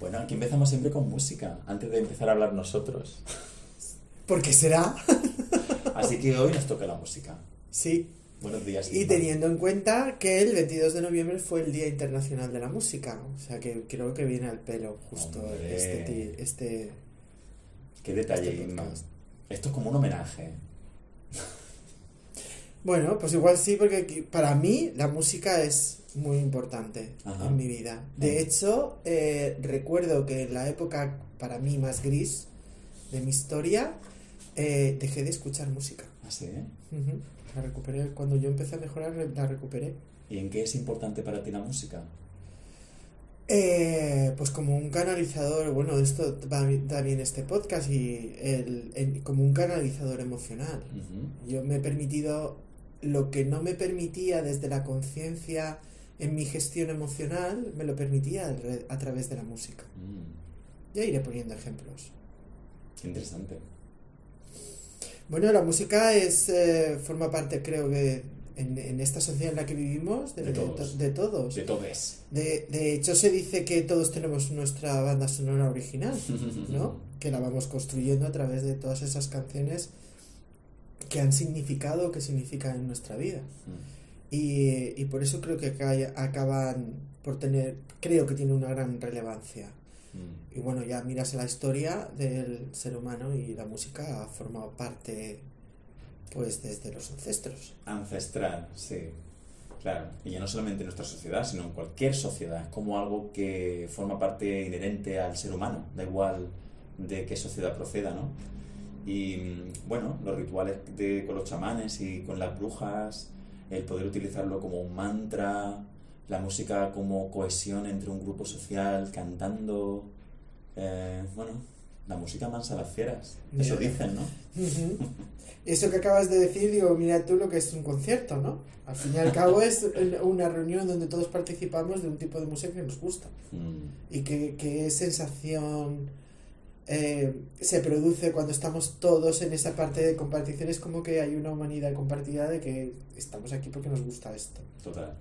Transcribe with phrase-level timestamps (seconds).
[0.00, 3.22] Bueno, aquí empezamos siempre con música, antes de empezar a hablar nosotros.
[4.26, 4.94] ¿Por qué será?
[5.94, 7.38] Así que hoy nos toca la música.
[7.70, 8.08] Sí.
[8.40, 8.92] Buenos días.
[8.92, 9.08] Y Inma.
[9.08, 13.20] teniendo en cuenta que el 22 de noviembre fue el Día Internacional de la Música.
[13.34, 15.74] O sea que creo que viene al pelo justo Hombre.
[15.76, 16.90] este, este...
[18.02, 18.84] Qué detalle, este Inma.
[19.48, 20.52] Esto es como un homenaje.
[22.82, 27.46] Bueno, pues igual sí, porque para mí la música es muy importante Ajá.
[27.48, 28.04] en mi vida.
[28.16, 32.46] De hecho, eh, recuerdo que en la época para mí más gris
[33.12, 33.94] de mi historia,
[34.56, 36.04] eh, dejé de escuchar música.
[36.26, 36.46] ¿Así?
[36.92, 37.20] Ujú.
[37.54, 38.08] La recuperé.
[38.14, 39.94] Cuando yo empecé a mejorar, la recuperé.
[40.30, 42.02] ¿Y en qué es importante para ti la música?
[43.46, 49.22] Eh, pues como un canalizador, bueno, esto va, da bien este podcast y el, el-
[49.22, 50.82] como un canalizador emocional.
[51.46, 52.56] Yo me he permitido
[53.02, 55.78] lo que no me permitía desde la conciencia
[56.18, 58.54] en mi gestión emocional, me lo permitía
[58.88, 59.84] a través de la música.
[59.96, 62.10] Mm, Ya iré poniendo ejemplos.
[63.00, 63.58] qué interesante.
[65.28, 68.22] Bueno, la música es eh, forma parte, creo que,
[68.56, 70.92] en, en esta sociedad en la que vivimos, de, De todos.
[70.92, 71.54] to- de todos.
[71.54, 72.18] De todo es.
[72.30, 76.16] De, de hecho, se dice que todos tenemos nuestra banda sonora original,
[76.68, 77.00] ¿no?
[77.24, 79.88] Que la vamos construyendo a través de todas esas canciones
[81.08, 83.38] que han significado, que significan en nuestra vida.
[83.38, 84.03] Mm,
[84.34, 89.00] Y, y por eso creo que acá- acaban por tener, creo que tiene una gran
[89.00, 89.68] relevancia.
[90.12, 90.56] mm.
[90.56, 95.40] Y bueno, ya miras la historia del ser humano y la música ha formado parte,
[96.32, 97.74] pues, desde los ancestros.
[97.86, 99.10] Ancestral, sí.
[99.82, 100.06] Claro.
[100.24, 102.70] Y ya no solamente en nuestra sociedad, sino en cualquier sociedad.
[102.70, 105.84] Como algo que forma parte inherente al ser humano.
[105.94, 106.48] Da igual
[106.98, 108.30] de qué sociedad proceda, ¿no?
[109.06, 113.30] Y mm, bueno, los rituales de, con los chamanes y con las brujas,
[113.70, 115.84] el poder utilizarlo como un mantra,
[116.28, 120.04] la música como cohesión entre un grupo social, cantando.
[120.76, 121.52] eh, bueno,
[122.08, 123.38] la música mansa a las fieras.
[123.58, 124.22] Eso dicen, ¿no?
[125.64, 128.58] Eso que acabas de decir, digo, mira tú lo que es un concierto, ¿no?
[128.86, 129.86] Al fin y al cabo es
[130.22, 133.28] una reunión donde todos participamos de un tipo de música que nos gusta.
[133.52, 134.14] Mm.
[134.14, 136.10] Y qué, qué sensación
[136.86, 140.68] eh, se produce cuando estamos todos en esa parte de compartición.
[140.68, 144.60] Es como que hay una humanidad compartida de que estamos aquí porque nos gusta esto.
[144.82, 145.16] Total.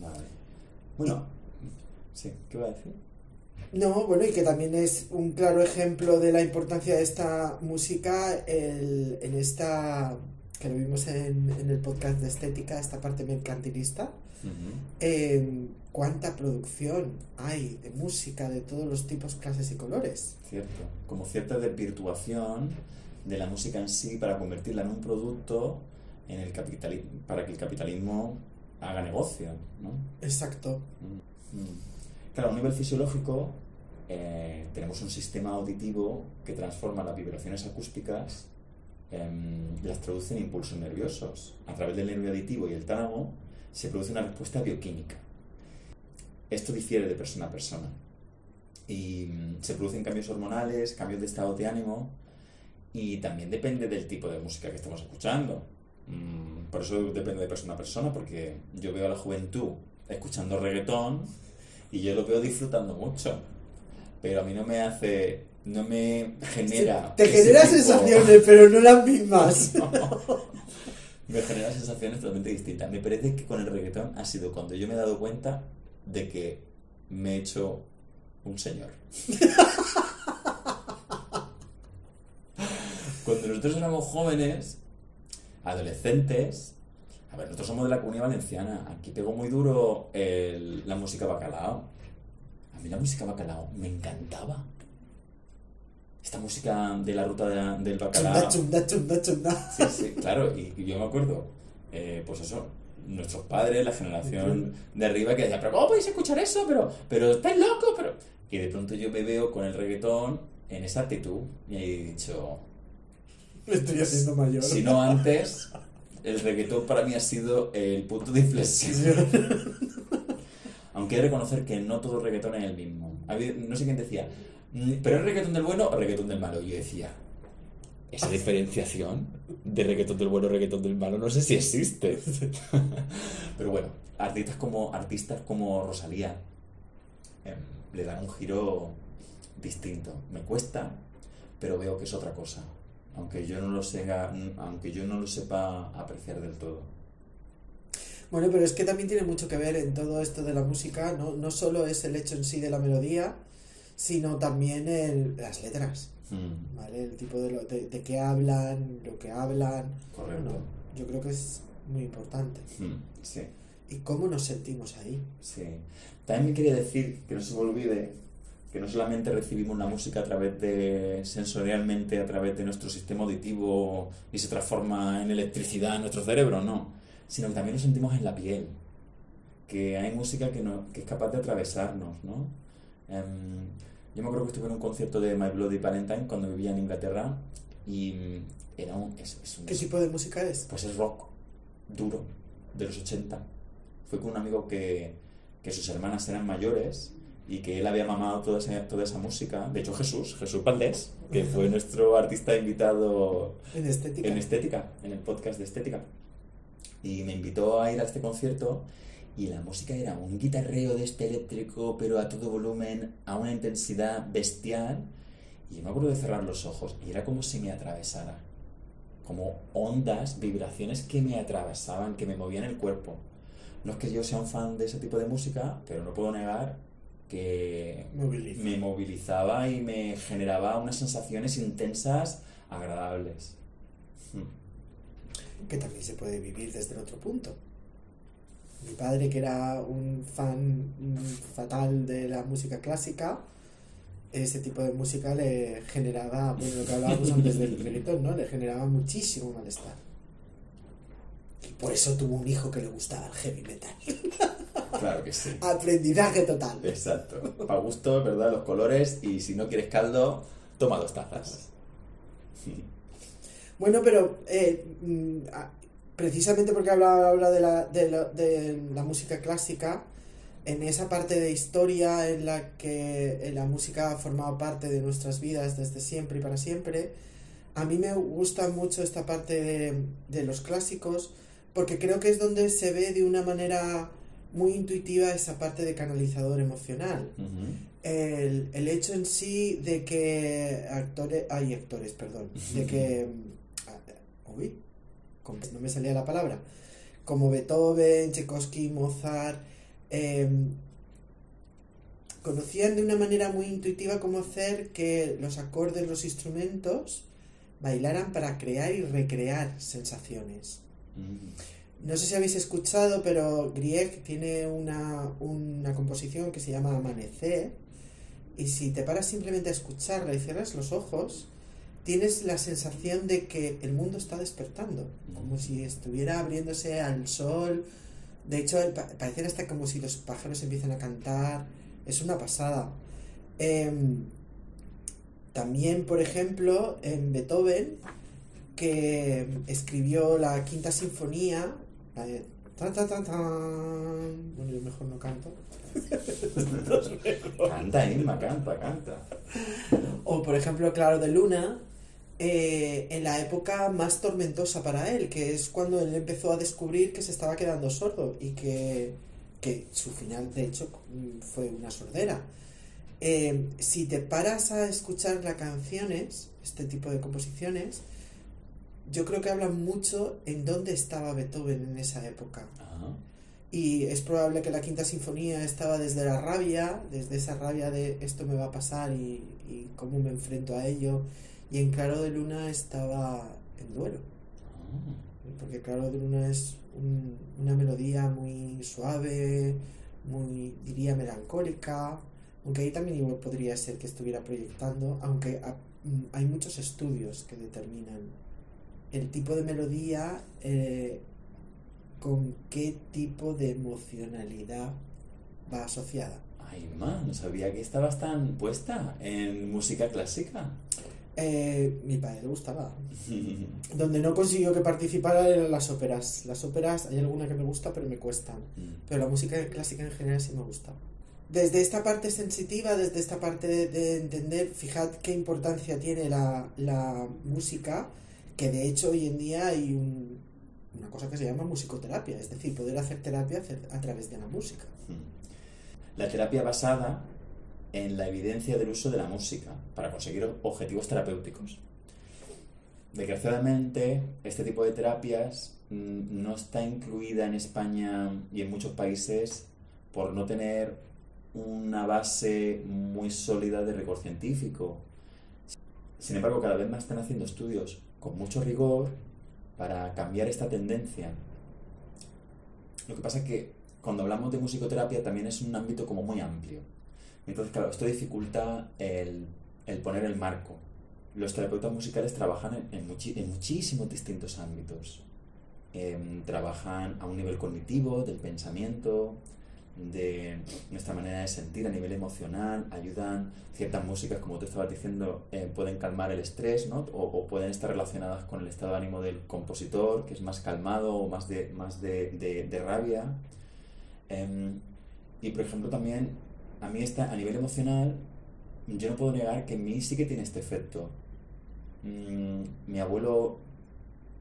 [0.00, 0.24] Vale.
[0.96, 1.26] Bueno,
[2.14, 2.92] sí, ¿qué va a decir?
[3.72, 8.34] No, bueno, y que también es un claro ejemplo de la importancia de esta música
[8.46, 10.16] el- en esta,
[10.58, 14.10] que lo vimos en, en el podcast de estética, esta parte mercantilista,
[15.92, 20.36] cuánta producción hay de música de todos los tipos, clases y colores.
[20.48, 20.82] Cierto.
[21.06, 22.70] Como cierta desvirtuación
[23.24, 25.78] de la música en sí para convertirla en un producto
[26.28, 28.38] en el capitali- para que el capitalismo
[28.80, 29.50] haga negocio,
[29.82, 29.90] ¿no?
[30.20, 30.80] Exacto.
[31.00, 32.34] Mm.
[32.34, 33.50] Claro, a un nivel fisiológico
[34.08, 38.46] eh, tenemos un sistema auditivo que transforma las vibraciones acústicas,
[39.10, 41.56] em, las traduce en impulsos nerviosos.
[41.66, 43.32] A través del nervio auditivo y el tálamo
[43.78, 45.14] se produce una respuesta bioquímica.
[46.50, 47.88] Esto difiere de persona a persona.
[48.88, 52.10] Y mm, se producen cambios hormonales, cambios de estado de ánimo
[52.92, 55.62] y también depende del tipo de música que estemos escuchando.
[56.08, 59.74] Mm, Por eso depende de persona a persona, porque yo veo a la juventud
[60.08, 61.22] escuchando reggaetón
[61.92, 63.38] y yo lo veo disfrutando mucho.
[64.20, 67.14] Pero a mí no me hace, no me genera...
[67.14, 69.74] Te genera sensaciones, pero no las mismas.
[71.28, 72.90] me genera sensaciones totalmente distintas.
[72.90, 75.62] Me parece que con el reggaetón ha sido cuando yo me he dado cuenta
[76.06, 76.62] de que
[77.10, 77.84] me he hecho
[78.44, 78.90] un señor.
[83.24, 84.78] cuando nosotros éramos jóvenes,
[85.64, 86.74] adolescentes,
[87.30, 91.26] a ver, nosotros somos de la comunidad valenciana, aquí pegó muy duro el- la música
[91.26, 91.84] bacalao.
[92.74, 94.64] A mí la música bacalao me encantaba.
[96.28, 98.50] Esta música de la ruta de- del bacalao.
[98.50, 99.72] Chunda, chunda, chunda, chunda.
[99.74, 101.46] Sí, sí, claro, y, yo me acuerdo,
[101.90, 102.66] eh, pues eso,
[103.06, 106.66] nuestros padres, la generación de arriba que decía, pero ¿cómo podéis escuchar eso?
[106.68, 108.12] Pero, pero estáis locos, pero...
[108.50, 110.38] Y de pronto yo me veo con el reggaetón
[110.68, 112.58] en esa actitud y he dicho,
[113.66, 114.62] Me estoy haciendo mayor.
[114.62, 115.70] si no antes,
[116.24, 119.16] el reggaetón para mí ha sido el punto de inflexión.
[120.92, 123.18] Aunque he de reconocer que no todo reggaetón es el mismo.
[123.66, 124.57] No sé quién decía, "Mm,
[125.02, 126.60] ¿pero es reggaetón del bueno o reggaetón del malo?
[126.60, 127.10] Yo decía,
[128.10, 129.26] esa diferenciación
[129.64, 132.18] de reggaetón del bueno reggaetón del malo no sé si existe.
[133.58, 133.88] Pero bueno,
[134.18, 136.36] artistas como, artistas como Rosalía
[137.44, 137.58] em,
[137.92, 138.92] le dan un giro
[139.60, 140.14] distinto.
[140.32, 140.92] Me cuesta,
[141.58, 142.64] pero veo que es otra cosa.
[143.16, 146.82] Aunque yo no lo, sepa, aunque yo no lo sepa apreciar del todo.
[148.30, 151.14] Bueno, pero es que también tiene mucho que ver en todo esto de la música,
[151.14, 153.34] no, no solo es el hecho en sí de la melodía,
[153.98, 157.04] sino también el, las letras, Mm, ¿vale?
[157.04, 159.94] El tipo de, lo, de, de qué hablan, lo que hablan.
[160.14, 160.42] Correcto.
[160.44, 160.58] Bueno,
[160.94, 162.60] yo creo que es muy importante.
[162.78, 163.40] mm, sí.
[163.88, 165.22] ¿Y cómo nos sentimos ahí?
[165.40, 165.62] Sí.
[166.26, 168.12] También me quería decir, que no se me olvide,
[168.70, 173.24] que no solamente recibimos la música a través de, sensorialmente, a través de nuestro sistema
[173.24, 176.92] auditivo y se transforma en electricidad en nuestro cerebro, no,
[177.26, 178.66] sino que también lo sentimos en la piel,
[179.66, 182.46] que hay música que, no, que es capaz de atravesarnos, ¿no?
[183.08, 183.66] Em,
[184.14, 186.78] yo me acuerdo que estuve en un concierto de My Bloody Valentine cuando vivía en
[186.78, 187.36] Inglaterra
[187.86, 188.44] y mm,
[188.80, 190.66] era un, es, es un- ¿Qué tipo de música es?
[190.68, 191.24] pues es rock
[191.88, 192.24] duro,
[192.74, 193.40] de los 80.
[194.08, 195.14] Fue con un amigo que,
[195.62, 197.14] que sus hermanas eran mayores
[197.46, 199.68] y que él había mamado toda esa, toda esa música.
[199.72, 204.28] De hecho, Jesús, Jesús Valdés, que fue nuestro artista invitado En estética.
[204.28, 206.02] en Estética, en el podcast de Estética.
[207.02, 208.82] Y me invitó a ir a este concierto
[209.38, 213.52] y la música era un guitarreo de este eléctrico, pero a todo volumen, a una
[213.52, 215.04] intensidad bestial.
[215.70, 218.40] Y yo me acuerdo de cerrar los ojos y era como si me atravesara.
[219.24, 223.16] Como ondas, vibraciones que me atravesaban, que me movían el cuerpo.
[223.84, 226.32] No es que yo sea un fan de ese tipo de música, pero no puedo
[226.32, 226.76] negar
[227.28, 228.64] que Moviliza.
[228.64, 233.54] me movilizaba y me generaba unas sensaciones intensas, agradables.
[234.32, 235.66] Mm.
[235.68, 237.54] que también se puede vivir desde el otro punto.
[238.86, 240.94] Mi padre, que era un fan
[241.54, 243.40] fatal de la música clásica,
[244.32, 248.36] ese tipo de música le generaba, bueno, lo que hablábamos antes del reggaetón, ¿no?
[248.36, 249.94] Le generaba muchísimo malestar.
[251.68, 253.90] Y por eso tuvo un hijo que le gustaba el heavy metal.
[254.98, 255.50] Claro que sí.
[255.60, 256.78] Aprendizaje total.
[256.82, 257.54] Exacto.
[257.66, 258.50] Para gusto, ¿verdad?
[258.52, 260.44] Los colores y si no quieres caldo,
[260.78, 261.68] toma dos tazas.
[263.78, 265.38] Bueno, pero eh, mm,
[266.18, 270.02] precisamente porque habla, habla de, la, de, la, de la música clásica,
[270.64, 275.00] en esa parte de historia en la que eh, la música ha formado parte de
[275.00, 277.12] nuestras vidas desde siempre y para siempre,
[277.76, 279.94] a mí me gusta mucho esta parte de,
[280.28, 281.32] de los clásicos
[281.72, 284.10] porque creo que es donde se ve de una manera
[284.52, 287.30] muy intuitiva esa parte de canalizador emocional.
[288.02, 293.26] El, el hecho en sí de que actores, hay actores, perdón, de que,
[293.86, 293.98] ah,
[294.56, 294.87] uy, como
[295.72, 296.58] no me salía la palabra,
[297.24, 299.60] como Beethoven, Tchaikovsky, Mozart,
[300.10, 300.74] em,
[302.42, 307.24] conocían de una manera muy intuitiva cómo hacer que los acordes, los instrumentos,
[307.80, 310.80] bailaran para crear y recrear sensaciones.
[311.16, 312.06] Mm.
[312.06, 317.72] No sé si habéis escuchado, pero Grieg tiene una, una composición que se llama Amanecer.
[318.56, 321.48] Y si te paras simplemente a escucharla y cierras los ojos,
[322.08, 325.10] tienes la sensación de que el mundo está despertando.
[325.34, 327.84] Como si estuviera abriéndose al sol.
[328.46, 331.66] De hecho, pa- parecen hasta como si los pájaros empiezan a cantar.
[332.06, 332.88] Es una pasada.
[333.58, 334.24] Em,
[335.52, 337.98] también, por ejemplo, en Beethoven,
[338.74, 341.74] que escribió la quinta sinfonía.
[342.16, 342.42] la de
[342.74, 344.54] tan, tan, tan, tan.
[344.56, 345.52] Bueno, yo mejor no canto.
[347.68, 349.28] Canta, Inma, canta, canta.
[350.24, 351.78] O, por ejemplo, Claro de Luna,
[352.40, 357.12] eh, en la época más tormentosa para él, que es cuando él empezó a descubrir
[357.12, 359.14] que se estaba quedando sordo y que,
[359.60, 360.88] que su final, de hecho,
[361.52, 362.40] fue una sordera.
[363.20, 368.02] Eh, si te paras a escuchar las canciones, este tipo de composiciones,
[369.10, 372.66] yo creo que hablan mucho en dónde estaba Beethoven en esa época.
[373.70, 378.16] Y es probable que la quinta sinfonía estaba desde la rabia, desde esa rabia de
[378.20, 381.22] esto me va a pasar y, y cómo me enfrento a ello.
[381.70, 384.18] Y en Claro de Luna estaba en duelo,
[384.64, 385.54] ah.
[385.60, 389.76] porque Claro de Luna es un- una melodía muy suave,
[390.24, 392.18] muy, diría, melancólica,
[392.64, 397.44] aunque ahí también igual podría ser que estuviera proyectando, aunque ah, mm, hay muchos estudios
[397.44, 398.20] que determinan
[399.12, 401.20] el tipo de melodía, eh,
[402.20, 404.92] con qué tipo de emocionalidad
[405.72, 406.40] va asociada.
[406.70, 410.70] Ay, ma, no sabía que estabas tan puesta en música clásica.
[411.40, 412.92] Eh, mi padre le gustaba.
[413.94, 416.44] Donde no consiguió que participara eran las óperas.
[416.46, 418.56] Las óperas, hay alguna que me gusta, pero me cuestan.
[419.08, 420.92] Pero la música clásica en general sí me gusta.
[421.48, 426.68] Desde esta parte sensitiva, desde esta parte de, de entender, fijad qué importancia tiene la,
[426.76, 428.08] la música,
[428.56, 430.38] que de hecho hoy en día hay un-
[430.98, 434.48] una cosa que se llama musicoterapia, es decir, poder hacer terapia a través de la
[434.48, 434.84] música.
[436.16, 437.22] La terapia basada
[437.92, 441.78] en la evidencia del uso de la música para conseguir objetivos terapéuticos.
[443.12, 449.66] Desgraciadamente, este tipo de terapias mm, no está incluida en España y en muchos países
[450.12, 450.98] por no tener
[451.54, 454.98] una base muy sólida de rigor científico.
[456.18, 459.10] Sin embargo, cada vez más están haciendo estudios con mucho rigor
[459.76, 461.32] para cambiar esta tendencia.
[463.08, 466.40] Lo que pasa es que cuando hablamos de musicoterapia también es un ámbito como muy
[466.40, 466.80] amplio.
[467.48, 469.46] Entonces, claro, esto dificulta el,
[469.86, 470.76] el poner el marco.
[471.34, 475.22] Los terapeutas musicales trabajan en, en, muchísimos distintos ámbitos.
[475.92, 479.36] Em, trabajan a un nivel cognitivo, del pensamiento,
[479.96, 480.58] de
[480.90, 485.70] nuestra manera de sentir a nivel emocional, ayudan ciertas músicas, como tú estabas diciendo, eh,
[485.74, 487.06] pueden calmar el estrés, ¿no?
[487.12, 491.14] O, pueden estar relacionadas con el estado de ánimo del compositor, que es más calmado
[491.14, 493.24] o más de, más de, de, rabia.
[494.30, 494.80] Um,
[495.40, 496.36] y por ejemplo también,
[496.80, 498.16] a mí está, a nivel emocional,
[498.86, 501.10] yo no puedo negar que en mí sí que tiene este efecto.
[502.02, 503.58] Mm, mi abuelo,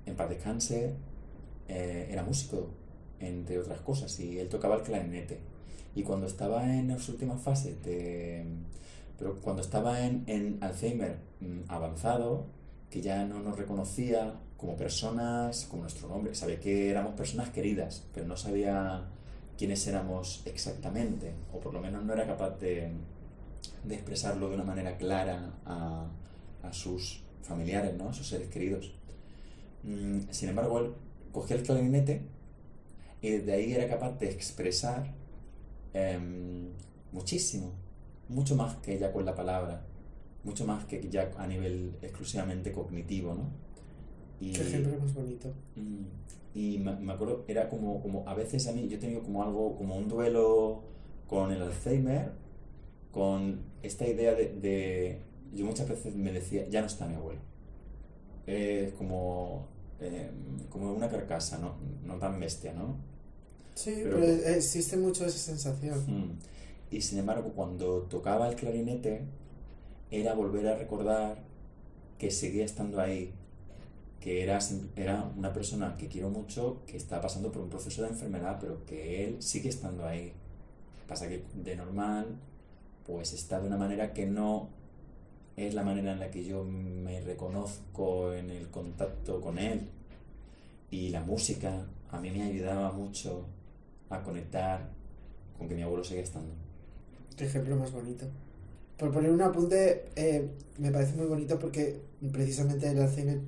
[0.06, 0.94] en paz descanse,
[1.68, 2.70] eh, era músico
[3.20, 5.40] entre otras cosas, y él tocaba el clarinete.
[5.96, 8.46] Y cuando estaba en las últimas fases de...
[9.18, 12.46] Pero cuando estaba en, en Alzheimer mm, avanzado,
[12.90, 18.06] que ya no nos reconocía como personas, como nuestro nombre, sabía que éramos personas queridas,
[18.14, 19.06] pero no sabía
[19.58, 22.92] quiénes éramos exactamente, o por lo menos no era capaz de,
[23.84, 26.08] de expresarlo de una manera clara a,
[26.64, 28.10] a, sus familiares, ¿no?
[28.10, 28.94] a sus seres queridos.
[29.84, 30.94] Mm, sin embargo, él
[31.32, 32.22] cogía el clarinete
[33.22, 35.14] y desde ahí era capaz de expresar
[35.94, 36.20] eh,
[37.12, 37.74] muchísimo,
[38.30, 39.82] mucho más que ya con la palabra,
[40.44, 43.50] mucho más que ya a nivel exclusivamente cognitivo, ¿no?
[44.40, 45.52] Y, Qué ejemplo más bonito.
[45.76, 46.04] Mm,
[46.58, 49.44] y me, me, acuerdo, era como, como, a veces a mí, yo he tenido como
[49.44, 50.82] algo, como un duelo
[51.28, 52.32] con el Alzheimer,
[53.12, 55.20] con esta idea de, de
[55.54, 57.42] yo muchas veces me decía, ya no está mi abuelo.
[58.48, 59.68] Es como
[60.00, 60.32] eh,
[60.72, 61.76] como una carcasa, ¿no?
[62.04, 62.96] no tan bestia, ¿no?
[63.76, 66.00] Sí, pero, pero existe mucho esa sensación.
[66.08, 66.40] Mm.
[66.90, 69.22] Y sin embargo, cuando tocaba el clarinete,
[70.10, 71.38] era volver a recordar
[72.18, 73.32] que seguía estando ahí,
[74.20, 74.60] que era,
[74.96, 78.86] era una persona que quiero mucho, que está pasando por un proceso de enfermedad, pero
[78.86, 80.34] que él sigue estando ahí.
[81.08, 82.26] Pasa que de normal,
[83.06, 84.70] pues está de una manera que no
[85.56, 89.90] es la manera en la que yo me reconozco en el contacto con él.
[90.92, 93.46] Y la música a mí me ayudaba mucho
[94.10, 94.90] a conectar
[95.58, 96.54] con que mi abuelo sigue estando.
[97.36, 98.26] Qué ejemplo más bonito.
[98.98, 103.40] Por poner un apunte, eh, me parece muy bonito porque precisamente el Alzheimer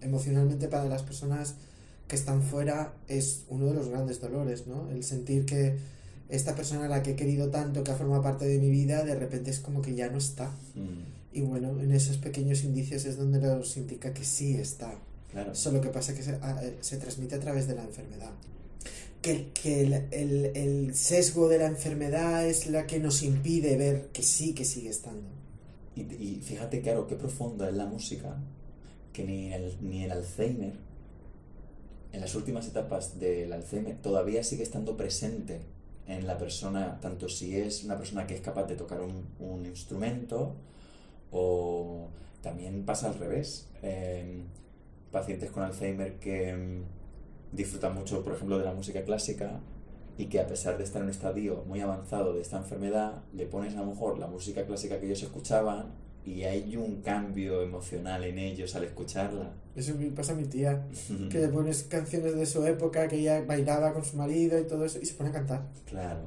[0.00, 1.56] emocionalmente para las personas
[2.08, 4.90] que están fuera es uno de los grandes dolores, ¿no?
[4.90, 5.76] El sentir que
[6.28, 9.04] esta persona a la que he querido tanto, que ha formado parte de mi vida,
[9.04, 10.48] de repente es como que ya no está.
[10.74, 11.32] Mm.
[11.32, 14.94] Y bueno, en esos pequeños indicios es donde nos indica que sí está.
[15.30, 15.54] Claro.
[15.54, 18.32] Solo que pasa que se, a, se, transmite a través de la enfermedad.
[19.22, 24.08] Que, que el, el, el, sesgo de la enfermedad es la que nos impide ver
[24.12, 25.28] que sí que sigue estando.
[25.94, 28.36] Y, y fíjate, claro, qué profunda es la música,
[29.12, 30.74] que ni el, ni el Alzheimer,
[32.12, 35.60] en las últimas etapas del Alzheimer, todavía sigue estando presente
[36.06, 40.54] en la persona, tanto si es una persona que es capaz de tocar un, instrumento,
[41.30, 42.08] o
[42.42, 43.68] también pasa al revés.
[43.82, 44.42] Eh,
[45.10, 46.84] pacientes con Alzheimer que um,
[47.52, 49.60] disfrutan mucho, por ejemplo, de la música clásica
[50.18, 53.46] y que a pesar de estar en un estadio muy avanzado de esta enfermedad, le
[53.46, 55.92] pones a lo mejor la música clásica que ellos escuchaban
[56.24, 59.52] y hay un cambio emocional en ellos al escucharla.
[59.74, 60.86] Eso me pasa a mi tía,
[61.30, 64.84] que le pones canciones de su época, que ella bailaba con su marido y todo
[64.84, 65.66] eso, y se pone a cantar.
[65.86, 66.20] Claro.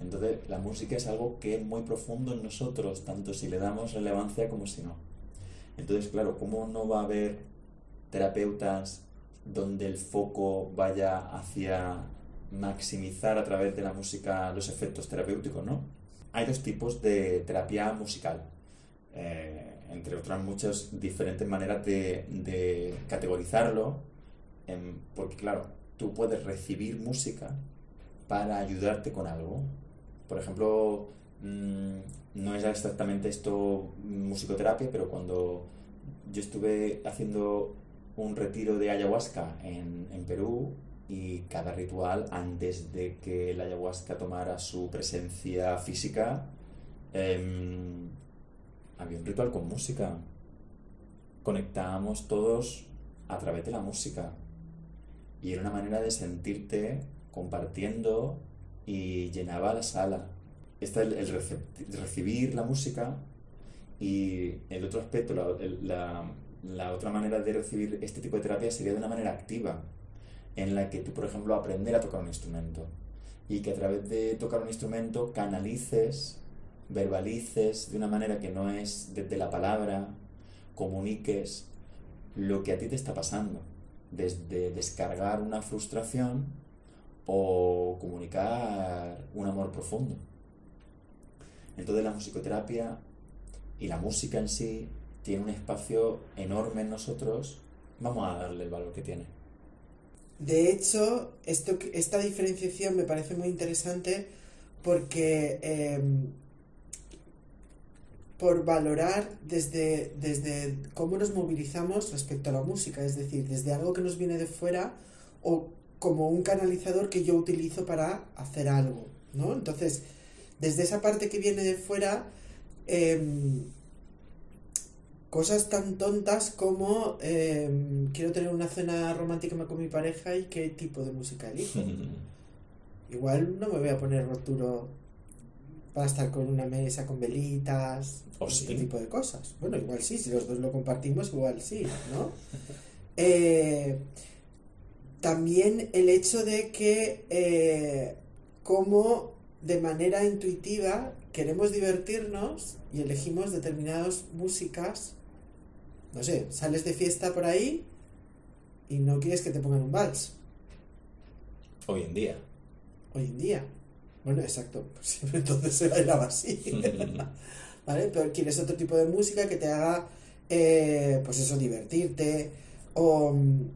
[0.00, 3.94] Entonces, la música es algo que es muy profundo en nosotros, tanto si le damos
[3.94, 4.94] relevancia como si no.
[5.76, 7.38] Entonces, claro, ¿cómo no va a haber
[8.10, 9.02] terapeutas
[9.44, 12.04] donde el foco vaya hacia
[12.50, 15.80] maximizar a través de la música los efectos terapéuticos, ¿no?
[16.32, 18.42] Hay dos tipos de terapia musical,
[19.16, 24.00] eh, entre otras muchas diferentes maneras de, de categorizarlo,
[24.66, 27.56] eh, porque claro, tú puedes recibir música
[28.28, 29.62] para ayudarte con algo,
[30.28, 31.08] por ejemplo,
[31.42, 31.98] mmm,
[32.34, 35.66] no es exactamente esto musicoterapia, pero cuando
[36.30, 37.74] yo estuve haciendo
[38.16, 40.74] un retiro de ayahuasca en, en Perú
[41.08, 46.46] y cada ritual antes de que la ayahuasca tomara su presencia física,
[47.12, 48.08] eh,
[48.98, 50.18] había un ritual con música.
[51.42, 52.86] Conectábamos todos
[53.28, 54.32] a través de la música.
[55.42, 58.38] Y era una manera de sentirte compartiendo
[58.86, 60.26] y llenaba la sala.
[60.80, 63.16] Está el, el, recibir la música
[64.00, 65.46] y el otro aspecto, la,
[65.82, 66.30] la,
[66.62, 69.82] la otra manera de recibir este tipo de terapia sería de una manera activa,
[70.54, 72.86] en la que tú, por ejemplo, aprender a tocar un instrumento
[73.48, 76.40] y que a través de tocar un instrumento canalices,
[76.88, 80.08] verbalices de una manera que no es desde la palabra,
[80.74, 81.66] comuniques
[82.34, 83.62] lo que a ti te está pasando,
[84.10, 86.46] desde descargar una frustración
[87.26, 90.16] o comunicar un amor profundo.
[91.76, 92.98] Entonces la musicoterapia
[93.78, 94.88] y la música en sí
[95.22, 97.58] tiene un espacio enorme en nosotros,
[98.00, 99.26] vamos a darle el valor que tiene.
[100.38, 104.28] De hecho, esto, esta diferenciación me parece muy interesante
[104.82, 106.32] porque em,
[108.38, 113.92] por valorar desde, desde cómo nos movilizamos respecto a la música, es decir, desde algo
[113.92, 114.94] que nos viene de fuera
[115.42, 119.54] o como un canalizador que yo utilizo para hacer algo, ¿no?
[119.54, 120.02] Entonces,
[120.60, 122.26] desde esa parte que viene de fuera,
[122.86, 123.64] em,
[125.30, 130.68] cosas tan tontas como em, quiero tener una cena romántica con mi pareja y qué
[130.68, 131.80] tipo de música elijo.
[133.10, 134.88] Igual no me voy a poner roturo
[135.96, 138.76] para estar con una mesa con velitas, ¿O ese sí?
[138.76, 139.56] tipo de cosas.
[139.60, 142.32] Bueno, igual sí, si los dos lo compartimos, igual sí, ¿no?
[143.18, 143.98] Eh,
[145.20, 148.16] también el hecho de que eh,
[148.62, 155.14] como de manera intuitiva queremos divertirnos y elegimos determinadas músicas,
[156.14, 157.84] no sé, sales de fiesta por ahí
[158.88, 160.34] y no quieres que te pongan un vals
[161.86, 162.36] Hoy en día.
[163.14, 163.64] hoy en día.
[164.26, 166.60] Bueno, exacto, pues siempre entonces se bailaba así.
[167.86, 168.10] ¿Vale?
[168.12, 170.08] Pero quieres otro tipo de música que te haga,
[170.50, 172.50] eh, pues eso, divertirte.
[172.94, 173.70] O mm,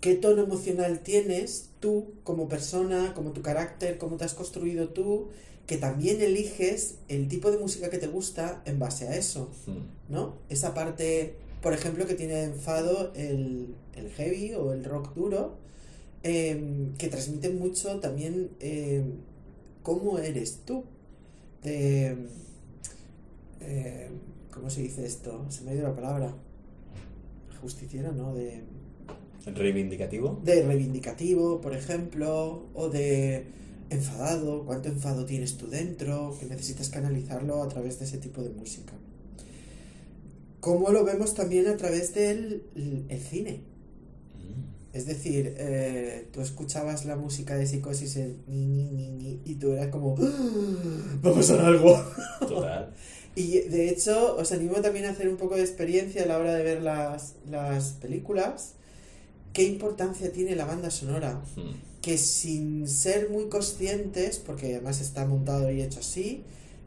[0.00, 5.28] qué tono emocional tienes tú como persona, como tu carácter, cómo te has construido tú,
[5.66, 9.50] que también eliges el tipo de música que te gusta en base a eso.
[9.66, 10.12] Mm.
[10.12, 10.36] ¿no?
[10.48, 15.56] Esa parte, por ejemplo, que tiene enfado el, el heavy o el rock duro,
[16.22, 19.12] em, que transmite mucho también em,
[19.88, 20.84] cómo eres tú.
[21.62, 22.08] De,
[23.60, 24.10] em,
[24.52, 25.46] ¿Cómo se dice esto?
[25.48, 26.34] Se me ha ido la palabra.
[27.62, 28.34] Justiciero, ¿no?
[28.34, 28.64] De,
[29.46, 30.40] Reivindicativo.
[30.44, 33.46] de reivindicativo, por ejemplo, o de
[33.88, 38.50] enfadado, cuánto enfado tienes tú dentro, que necesitas canalizarlo a través de ese tipo de
[38.50, 38.92] música.
[40.60, 42.62] Como lo vemos también a través del
[43.08, 43.62] el cine.
[44.92, 49.54] Es decir, eh, tú escuchabas la música de psicosis el ni, ni, ni, ni, y
[49.56, 51.18] tú eras como "¡Ah!
[51.24, 51.30] va
[51.64, 52.02] a algo.
[52.40, 52.94] Total.
[53.36, 56.54] Y de hecho, os animo también a hacer un poco de experiencia a la hora
[56.54, 58.72] de ver las, las películas.
[59.52, 61.40] ¿Qué importancia tiene la banda sonora?
[61.54, 62.00] Mm.
[62.02, 66.42] que sin ser muy conscientes, porque además está montado y hecho así,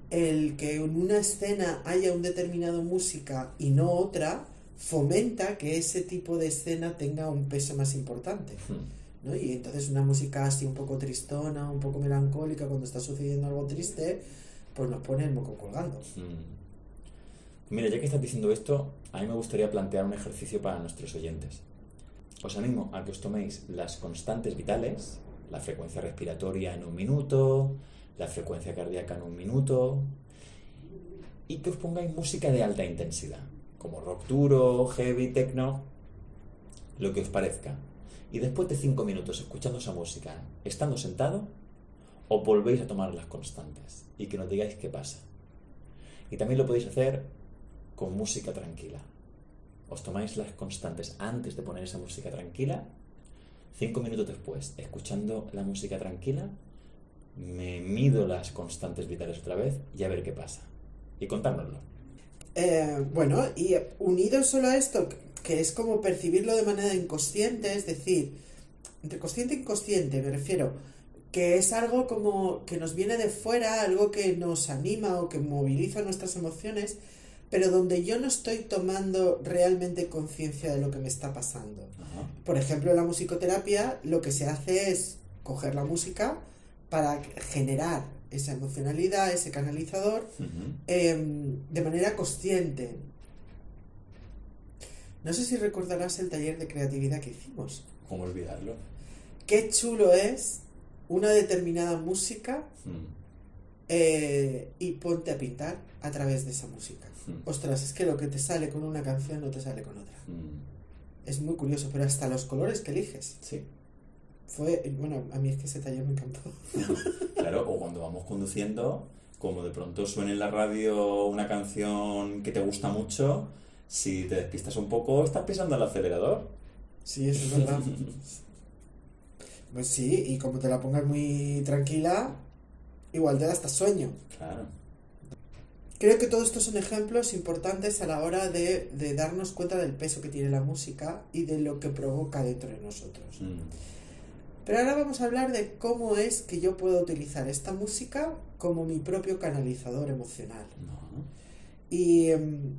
[0.09, 4.45] el que en una escena haya un determinado música y no otra,
[4.81, 8.53] fomenta que ese tipo de escena tenga un peso más importante.
[8.67, 9.27] Mm.
[9.27, 9.35] ¿no?
[9.35, 13.67] Y entonces una música así un poco tristona, un poco melancólica, cuando está sucediendo algo
[13.67, 14.23] triste,
[14.73, 15.99] pues nos pone el moco colgando.
[16.15, 17.75] Mm.
[17.75, 21.13] Mira, ya que estás diciendo esto, a mí me gustaría plantear un ejercicio para nuestros
[21.15, 21.61] oyentes.
[22.43, 25.19] Os animo a que os toméis las constantes vitales,
[25.51, 27.75] la frecuencia respiratoria en un minuto,
[28.17, 30.01] la frecuencia cardíaca en un minuto,
[31.47, 33.50] y que os pongáis música de alta intensidad,
[33.81, 35.81] como rock duro, heavy, techno,
[36.99, 37.75] lo que os parezca.
[38.31, 41.47] Y después de cinco minutos escuchando esa música, estando sentado,
[42.29, 45.17] os volvéis a tomar las constantes y que nos digáis qué pasa.
[46.29, 47.25] Y también lo podéis hacer
[47.95, 48.99] con música tranquila.
[49.89, 52.85] Os tomáis las constantes antes de poner esa música tranquila.
[53.73, 56.49] Cinco minutos después, escuchando la música tranquila,
[57.35, 60.61] me mido las constantes vitales otra vez y a ver qué pasa.
[61.19, 61.90] Y contárnoslo.
[62.55, 65.07] Eh, bueno, y unido solo a esto,
[65.43, 68.33] que es como percibirlo de manera inconsciente, es decir,
[69.03, 70.73] entre consciente e inconsciente, me refiero,
[71.31, 75.39] que es algo como que nos viene de fuera, algo que nos anima o que
[75.39, 76.97] moviliza nuestras emociones,
[77.49, 81.87] pero donde yo no estoy tomando realmente conciencia de lo que me está pasando.
[81.99, 82.29] Ajá.
[82.45, 86.37] Por ejemplo, en la musicoterapia lo que se hace es coger la música
[86.89, 90.27] para generar esa emocionalidad, ese canalizador,
[90.87, 92.95] em, de manera consciente.
[95.23, 97.83] No sé si recordarás el taller de creatividad que hicimos.
[98.09, 98.75] ¿Cómo olvidarlo?
[99.45, 100.61] Qué chulo es
[101.09, 103.05] una determinada música Mm.
[103.89, 107.07] eh, y ponte a pintar a través de esa música.
[107.27, 107.47] Mm.
[107.47, 110.15] Ostras, es que lo que te sale con una canción no te sale con otra.
[110.27, 111.27] Mm.
[111.29, 113.37] Es muy curioso, pero hasta los colores que eliges.
[113.41, 113.61] Sí.
[114.55, 116.41] Fue, bueno, a mí es que ese taller me encantó.
[117.35, 119.07] Claro, o cuando vamos conduciendo,
[119.39, 123.47] como de pronto suena en la radio una canción que te gusta mucho,
[123.87, 126.47] Si te despistas un poco, estás pisando el acelerador.
[127.03, 127.79] Sí, eso es verdad.
[129.73, 132.35] pues sí, y como te la pongas muy tranquila,
[133.13, 134.11] igual te da hasta sueño.
[134.37, 134.65] Claro.
[135.97, 139.91] Creo que todos estos son ejemplos importantes a la hora de, de darnos cuenta del
[139.91, 143.39] peso que tiene la música y de lo que provoca dentro de nosotros.
[143.39, 143.59] Mm.
[144.65, 148.85] Pero ahora vamos a hablar de cómo es que yo puedo utilizar esta música como
[148.85, 150.65] mi propio canalizador emocional.
[150.85, 151.23] No.
[151.89, 152.75] Y em,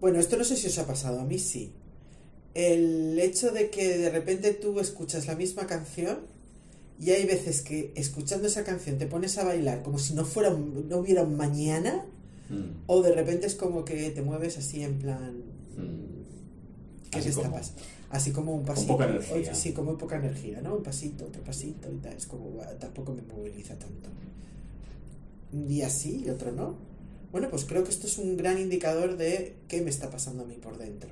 [0.00, 1.72] bueno, esto no sé si os ha pasado, a mí sí.
[2.54, 6.18] El hecho de que de repente tú escuchas la misma canción
[6.98, 10.50] y hay veces que escuchando esa canción te pones a bailar como si no fuera
[10.50, 12.04] un- no hubiera un mañana
[12.48, 12.84] Mm.
[12.86, 15.42] o de repente es como que te mueves así en plan
[15.76, 17.10] Mm.
[17.10, 17.82] ¿qué Así te está pasando?
[18.10, 18.92] Así como un pasito.
[18.92, 19.52] poca energía.
[19.52, 20.76] o- Sí, como poca energía, ¿no?
[20.76, 22.12] Un pasito, otro pasito y tal.
[22.14, 24.08] Es como, "Buah, tampoco me moviliza tanto.
[25.52, 26.74] Un día sí y otro no.
[27.32, 30.46] Bueno, pues creo que esto es un gran indicador de qué me está pasando a
[30.46, 31.10] mí por dentro.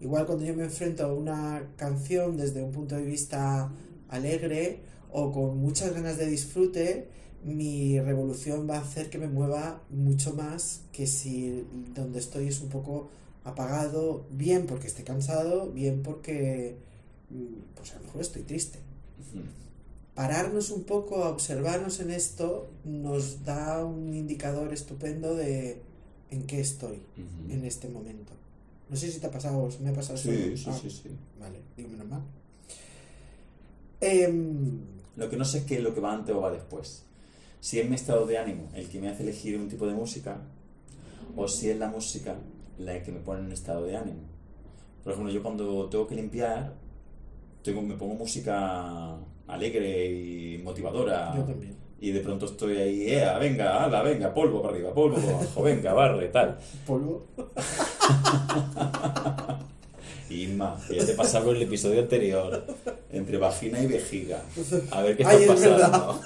[0.00, 3.70] Igual cuando yo me enfrento a una canción desde un punto de vista
[4.08, 7.08] alegre o con muchas ganas de disfrute,
[7.44, 12.60] mi revolución va a hacer que me mueva mucho más que si donde estoy es
[12.60, 13.08] un poco
[13.46, 16.76] apagado, bien porque esté cansado, bien porque
[17.30, 18.78] mm, pues a lo mejor estoy triste.
[20.14, 25.80] Pararnos un poco a observarnos en esto nos da un indicador estupendo de
[26.30, 27.00] en qué estoy
[27.50, 28.32] en este momento.
[28.88, 30.90] No sé si te ha pasado o si me ha pasado Sí, sí, Ah, sí,
[30.90, 31.10] sí.
[31.38, 32.22] Vale, digo menos mal.
[34.00, 34.78] Em,
[35.16, 37.02] Lo que no sé es qué es lo que va antes o va después.
[37.60, 40.38] Si es mi estado de ánimo el que me hace elegir un tipo de música,
[41.36, 42.36] o si es la música
[42.78, 44.20] la que me pone en estado de ánimo.
[45.02, 46.74] Por ejemplo, yo cuando tengo que limpiar,
[47.62, 51.32] tengo, me pongo música alegre y motivadora.
[51.36, 51.76] yo también.
[51.98, 53.38] Y de pronto estoy ahí, ¡ea!
[53.38, 56.58] Venga, ala, venga, polvo para arriba, polvo para abajo, venga, barre, tal.
[56.86, 57.24] Polvo.
[60.28, 62.66] Inma, que ya te pasaba en el episodio anterior,
[63.10, 64.42] entre vagina y vejiga.
[64.90, 66.20] A ver qué está Ay, es pasando.
[66.20, 66.24] y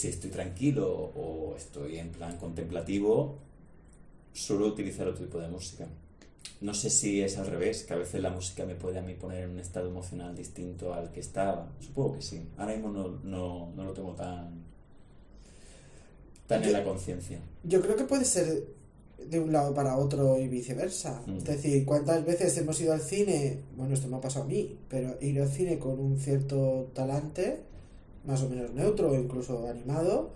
[0.00, 3.38] si estoy tranquilo o estoy en plan contemplativo,
[4.32, 5.86] suelo utilizar otro tipo de música.
[6.62, 9.14] No sé si es al revés, que a veces la música me puede a mí
[9.14, 11.70] poner en un estado emocional distinto al que estaba.
[11.80, 12.42] Supongo que sí.
[12.56, 14.64] Ahora mismo no, no, no lo tengo tan,
[16.46, 17.38] tan en la conciencia.
[17.64, 18.64] Yo creo que puede ser
[19.18, 21.22] de un lado para otro y viceversa.
[21.26, 21.36] Mm.
[21.36, 23.58] Es decir, ¿cuántas veces hemos ido al cine?
[23.76, 27.69] Bueno, esto me ha pasado a mí, pero ir al cine con un cierto talante,
[28.24, 30.30] más o menos neutro o incluso animado,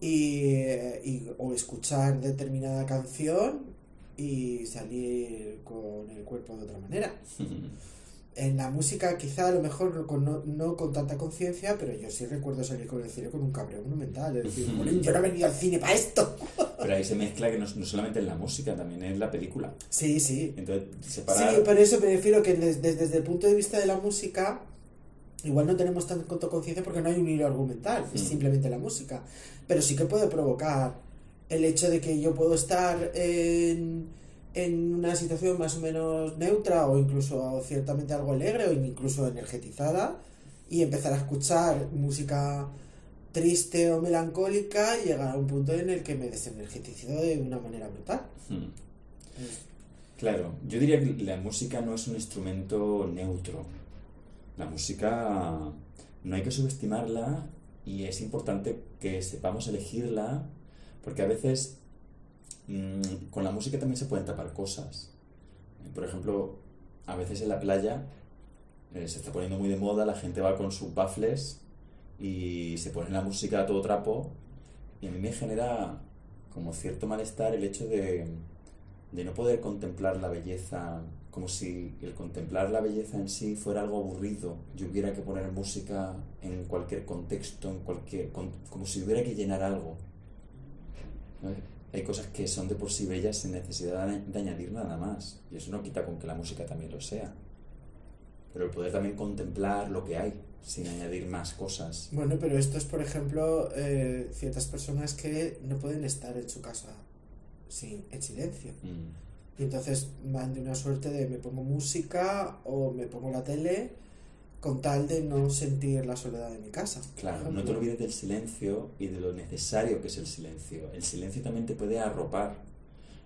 [0.00, 0.50] y,
[1.04, 3.60] y- o escuchar determinada canción
[4.16, 7.14] y salir con el cuerpo de otra manera.
[8.34, 11.92] En la música quizá a lo mejor no con, no, no con tanta conciencia, pero
[11.94, 14.34] yo sí recuerdo salir con el cine con un cabreo monumental.
[14.38, 16.34] Es decir, "Jolín, yo no he venido al cine para esto.
[16.80, 19.74] Pero ahí se mezcla que no, no solamente en la música, también en la película.
[19.90, 20.54] Sí, sí.
[20.56, 21.54] Entonces, separar...
[21.54, 24.62] Sí, por eso me refiero que desde, desde el punto de vista de la música,
[25.44, 28.26] igual no tenemos tanta conciencia porque no hay un hilo argumental, es Mm.
[28.26, 29.22] simplemente la música.
[29.66, 30.94] Pero sí que puede provocar
[31.48, 34.06] el hecho de que yo puedo estar en,
[34.54, 40.16] en una situación más o menos neutra o incluso ciertamente algo alegre o incluso energetizada
[40.70, 42.66] y empezar a escuchar música
[43.32, 47.58] triste o melancólica y llegar a un punto en el que me desenergetizo de una
[47.58, 48.22] manera brutal.
[48.48, 48.70] Hmm.
[50.18, 53.64] Claro, yo diría que la música no es un instrumento neutro.
[54.56, 55.72] La música
[56.24, 57.46] no hay que subestimarla
[57.84, 60.46] y es importante que sepamos elegirla
[61.02, 61.78] porque a veces
[62.68, 65.10] mm, con la música también se pueden tapar cosas.
[65.94, 66.58] Por ejemplo,
[67.06, 68.06] a veces en la playa
[68.94, 71.60] eh, se está poniendo muy de moda, la gente va con sus baffles
[72.20, 74.30] y se pone la música a todo trapo
[75.00, 76.00] y a mí me genera
[76.52, 78.26] como cierto malestar el hecho de,
[79.12, 83.82] de no poder contemplar la belleza, como si el contemplar la belleza en sí fuera
[83.82, 84.56] algo aburrido.
[84.74, 89.62] Yo hubiera que poner música en cualquier contexto, en cualquier, como si hubiera que llenar
[89.62, 89.96] algo.
[91.92, 95.40] Hay cosas que son de por sí bellas sin necesidad de, de añadir nada más.
[95.50, 97.34] Y eso no quita con que la música también lo sea.
[98.54, 102.08] Pero el poder también contemplar lo que hay, sin añadir más cosas.
[102.12, 106.62] Bueno, pero esto es, por ejemplo, eh, ciertas personas que no pueden estar en su
[106.62, 106.96] casa
[107.72, 108.72] sin, en silencio.
[108.82, 109.60] Mm.
[109.60, 113.90] Y entonces van de una suerte de me pongo música o me pongo la tele
[114.60, 117.00] con tal de no sentir la soledad de mi casa.
[117.16, 120.90] Claro, no te olvides del silencio y de lo necesario que es el silencio.
[120.92, 122.56] El silencio también te puede arropar.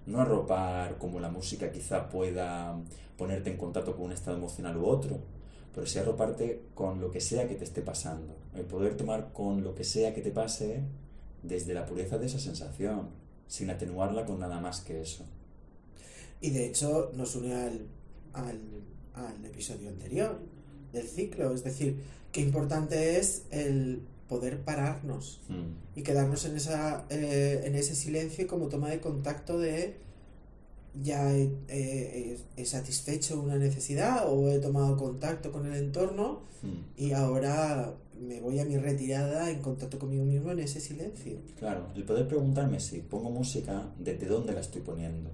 [0.07, 2.81] No arropar como la música quizá pueda
[3.19, 5.19] ponerte en contacto con un estado emocional u otro,
[5.75, 8.35] pero sí arroparte con lo que sea que te esté pasando.
[8.55, 10.81] El poder tomar con lo que sea que te pase
[11.43, 13.09] desde la pureza de esa sensación,
[13.49, 15.25] sin atenuarla con nada más que eso.
[16.41, 17.87] Y de hecho nos une al,
[18.35, 18.61] al,
[19.15, 20.39] al episodio anterior
[20.93, 21.97] del ciclo, es decir,
[22.33, 25.99] qué importante es el poder pararnos Mm.
[25.99, 29.97] y quedarnos en, esa, eh, en ese silencio como toma de contacto de
[31.03, 36.79] ya he, he- he satisfecho una necesidad o he tomado contacto con el entorno Mm.
[36.97, 41.39] y ahora me voy a mi retirada en contacto conmigo mismo en ese silencio.
[41.59, 45.31] Claro, el poder preguntarme si pongo música, ¿desde dónde la estoy poniendo?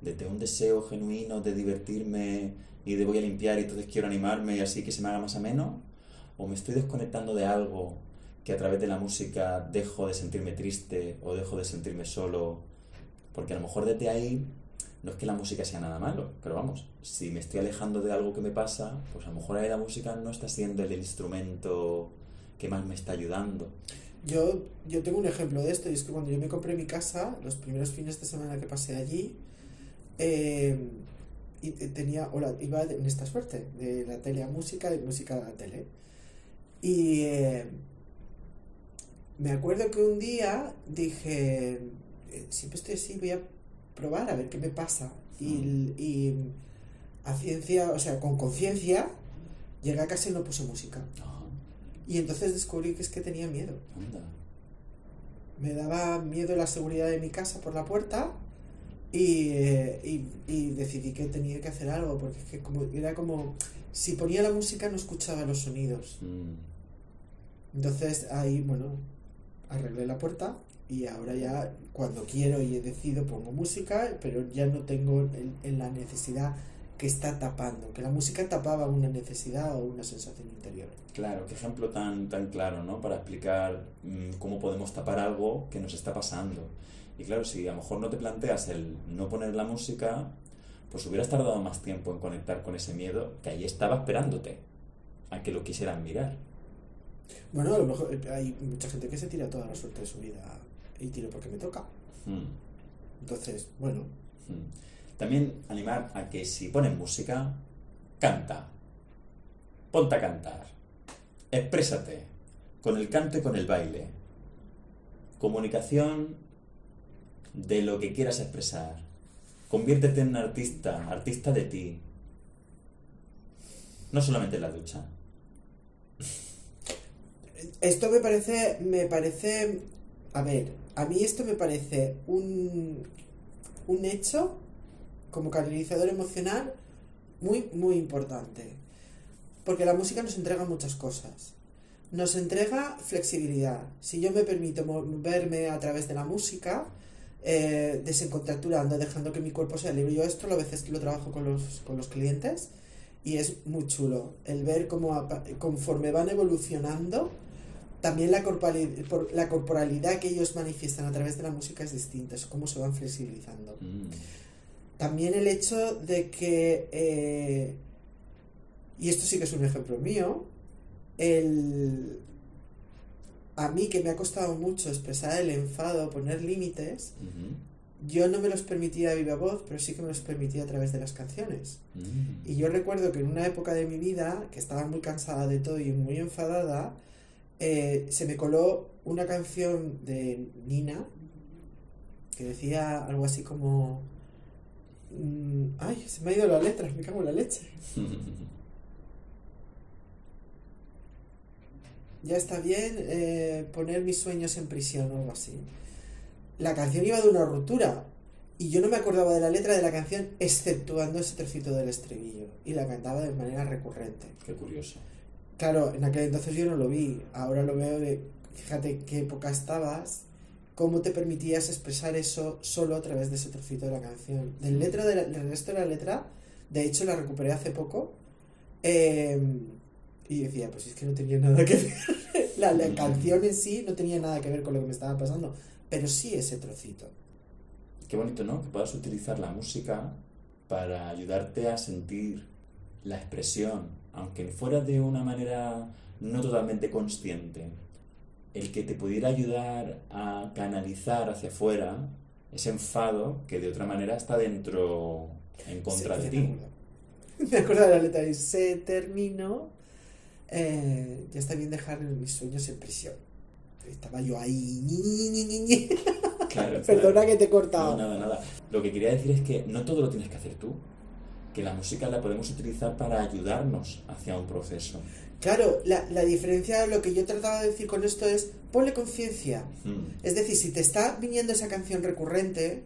[0.00, 4.56] ¿Desde un deseo genuino de divertirme y de voy a limpiar y entonces quiero animarme
[4.56, 5.82] y así que se me haga más ameno?
[6.36, 7.96] ¿O me estoy desconectando de algo
[8.44, 12.60] que a través de la música dejo de sentirme triste o dejo de sentirme solo?
[13.34, 14.46] Porque a lo mejor desde ahí
[15.02, 18.12] no es que la música sea nada malo, pero vamos, si me estoy alejando de
[18.12, 20.92] algo que me pasa, pues a lo mejor ahí la música no está siendo el
[20.92, 22.10] instrumento
[22.58, 23.68] que más me está ayudando.
[24.26, 26.86] Yo, yo tengo un ejemplo de esto y es que cuando yo me compré mi
[26.86, 29.36] casa, los primeros fines de semana que pasé allí,
[30.18, 30.76] eh,
[31.62, 35.34] y tenía, o la- iba en esta suerte, de la tele a música, de música
[35.34, 35.86] a la tele.
[36.82, 37.66] Y eh,
[39.38, 41.80] me acuerdo que un día dije,
[42.32, 43.40] eh, siempre estoy así, voy a
[43.94, 45.12] probar a ver qué me pasa.
[45.40, 46.34] Y, y
[47.24, 49.08] a ciencia, o sea, con conciencia,
[49.82, 51.04] llegué a casa y no puse música.
[52.08, 53.74] Y entonces descubrí que es que tenía miedo.
[53.96, 54.20] anda.
[55.60, 58.32] Me daba miedo la seguridad de mi casa por la puerta
[59.12, 59.50] y,
[60.04, 63.56] y, y decidí que tenía que hacer algo, porque es que como, era como,
[63.92, 66.18] si ponía la música no escuchaba los sonidos.
[66.22, 67.76] Mm.
[67.76, 68.92] Entonces ahí, bueno,
[69.68, 70.56] arreglé la puerta
[70.88, 75.52] y ahora ya cuando quiero y he decidido pongo música, pero ya no tengo el-
[75.62, 76.56] en la necesidad
[76.98, 80.88] que está tapando, que la música tapaba una necesidad o una sensación interior.
[81.14, 83.00] Claro, qué ejemplo tan, tan claro, ¿no?
[83.00, 86.68] Para explicar mm, cómo podemos tapar algo que nos está pasando.
[87.16, 90.32] Y claro, si a lo mejor no te planteas el no poner la música,
[90.90, 94.58] pues hubieras tardado más tiempo en conectar con ese miedo que ahí estaba esperándote
[95.30, 96.36] a que lo quisieran mirar.
[97.52, 100.06] Bueno, a lo mejor eh, hay mucha gente que se tira toda la suerte de
[100.06, 100.58] su vida
[100.98, 101.84] y tiro porque me toca.
[102.26, 102.44] Mm,
[103.20, 104.02] Entonces, bueno,
[104.48, 104.97] mm.
[105.18, 107.54] También animar a que si pones música,
[108.20, 108.68] canta.
[109.90, 110.66] Ponte a cantar.
[111.50, 112.22] Exprésate.
[112.80, 114.06] Con el canto y con el baile.
[115.38, 116.36] Comunicación
[117.52, 119.02] de lo que quieras expresar.
[119.68, 122.00] Conviértete en un artista, artista de ti.
[124.12, 125.04] No solamente en la ducha.
[127.80, 129.82] esto me parece, me parece,
[130.32, 133.06] a ver, a mí esto me parece un,
[133.88, 134.60] un hecho
[135.30, 136.74] como canalizador emocional
[137.40, 138.74] muy, muy importante.
[139.64, 141.54] Porque la música nos entrega muchas cosas.
[142.10, 143.80] Nos entrega flexibilidad.
[144.00, 146.86] Si yo me permito moverme a través de la música,
[147.42, 150.14] eh, desencontracturando, dejando que mi cuerpo sea libre.
[150.14, 152.70] Yo esto a veces lo trabajo con los, con los clientes
[153.24, 157.30] y es muy chulo el ver cómo conforme van evolucionando,
[158.00, 162.34] también la corporalidad, la corporalidad que ellos manifiestan a través de la música es distinta,
[162.34, 163.76] es cómo se van flexibilizando.
[163.80, 164.08] Mm,
[164.98, 167.74] También el hecho de que, eh,
[168.98, 170.44] y esto sí que es un ejemplo mío,
[171.18, 172.18] el,
[173.56, 177.14] a mí que me ha costado mucho expresar el enfado, poner límites,
[178.06, 180.66] yo no me los permitía a viva voz, pero sí que me los permitía a
[180.66, 181.78] través de las canciones.
[181.94, 182.50] mm.
[182.50, 185.58] Y yo recuerdo que en una época de mi vida, que estaba muy cansada de
[185.58, 186.94] todo y muy enfadada,
[187.60, 191.04] eh, se me coló una canción de Nina
[192.36, 194.02] que decía algo así como...
[195.10, 197.68] mm, ay, se me ha ido la letra, me cago en la leche.
[202.22, 205.52] Ya está bien eh, poner mis sueños en prisión o algo así.
[206.58, 208.04] La canción iba de una ruptura
[208.58, 211.88] y yo no me acordaba de la letra de la canción exceptuando ese trocito del
[211.88, 214.26] estribillo y la cantaba de manera recurrente.
[214.44, 214.98] Qué curioso.
[215.56, 218.20] Claro, en aquel entonces yo no lo vi, ahora lo veo de,
[218.54, 220.22] fíjate qué época estabas,
[220.78, 224.54] cómo te permitías expresar eso solo a través de ese trocito de la canción.
[224.60, 226.26] Del, letra de la- del resto de la letra,
[226.70, 228.12] de hecho la recuperé hace poco,
[228.84, 229.36] eh,
[230.28, 231.92] y decía, pues es que no tenía nada que ver,
[232.58, 235.18] la, la canción en sí no tenía nada que ver con lo que me estaba
[235.18, 235.52] pasando,
[235.90, 237.08] pero sí ese trocito.
[238.06, 238.62] Qué bonito, ¿no?
[238.62, 240.12] Que puedas utilizar la música
[240.68, 242.46] para ayudarte a sentir
[243.02, 247.68] la expresión, aunque fuera de una manera no totalmente consciente.
[248.54, 252.08] El que te pudiera ayudar a canalizar hacia afuera
[252.52, 255.28] ese enfado que de otra manera está dentro,
[255.66, 256.38] en contra de ti.
[257.50, 257.82] Me acuerdo.
[257.84, 259.68] De la letra y se terminó.
[260.50, 263.14] eh, ya está bien dejar mis sueños en prisión.
[263.88, 265.88] estaba yo ahí.
[266.48, 267.26] Claro, Perdona claro.
[267.28, 267.94] que te he cortado.
[267.96, 268.40] No, nada, nada.
[268.70, 270.74] Lo que quería decir es que no todo lo tienes que hacer tú.
[271.54, 275.00] Que la música la podemos utilizar para ayudarnos hacia un proceso.
[275.40, 279.64] Claro, la, la diferencia, lo que yo trataba de decir con esto es, ponle conciencia.
[279.84, 282.82] Mm, Es decir, si te está viniendo esa canción recurrente,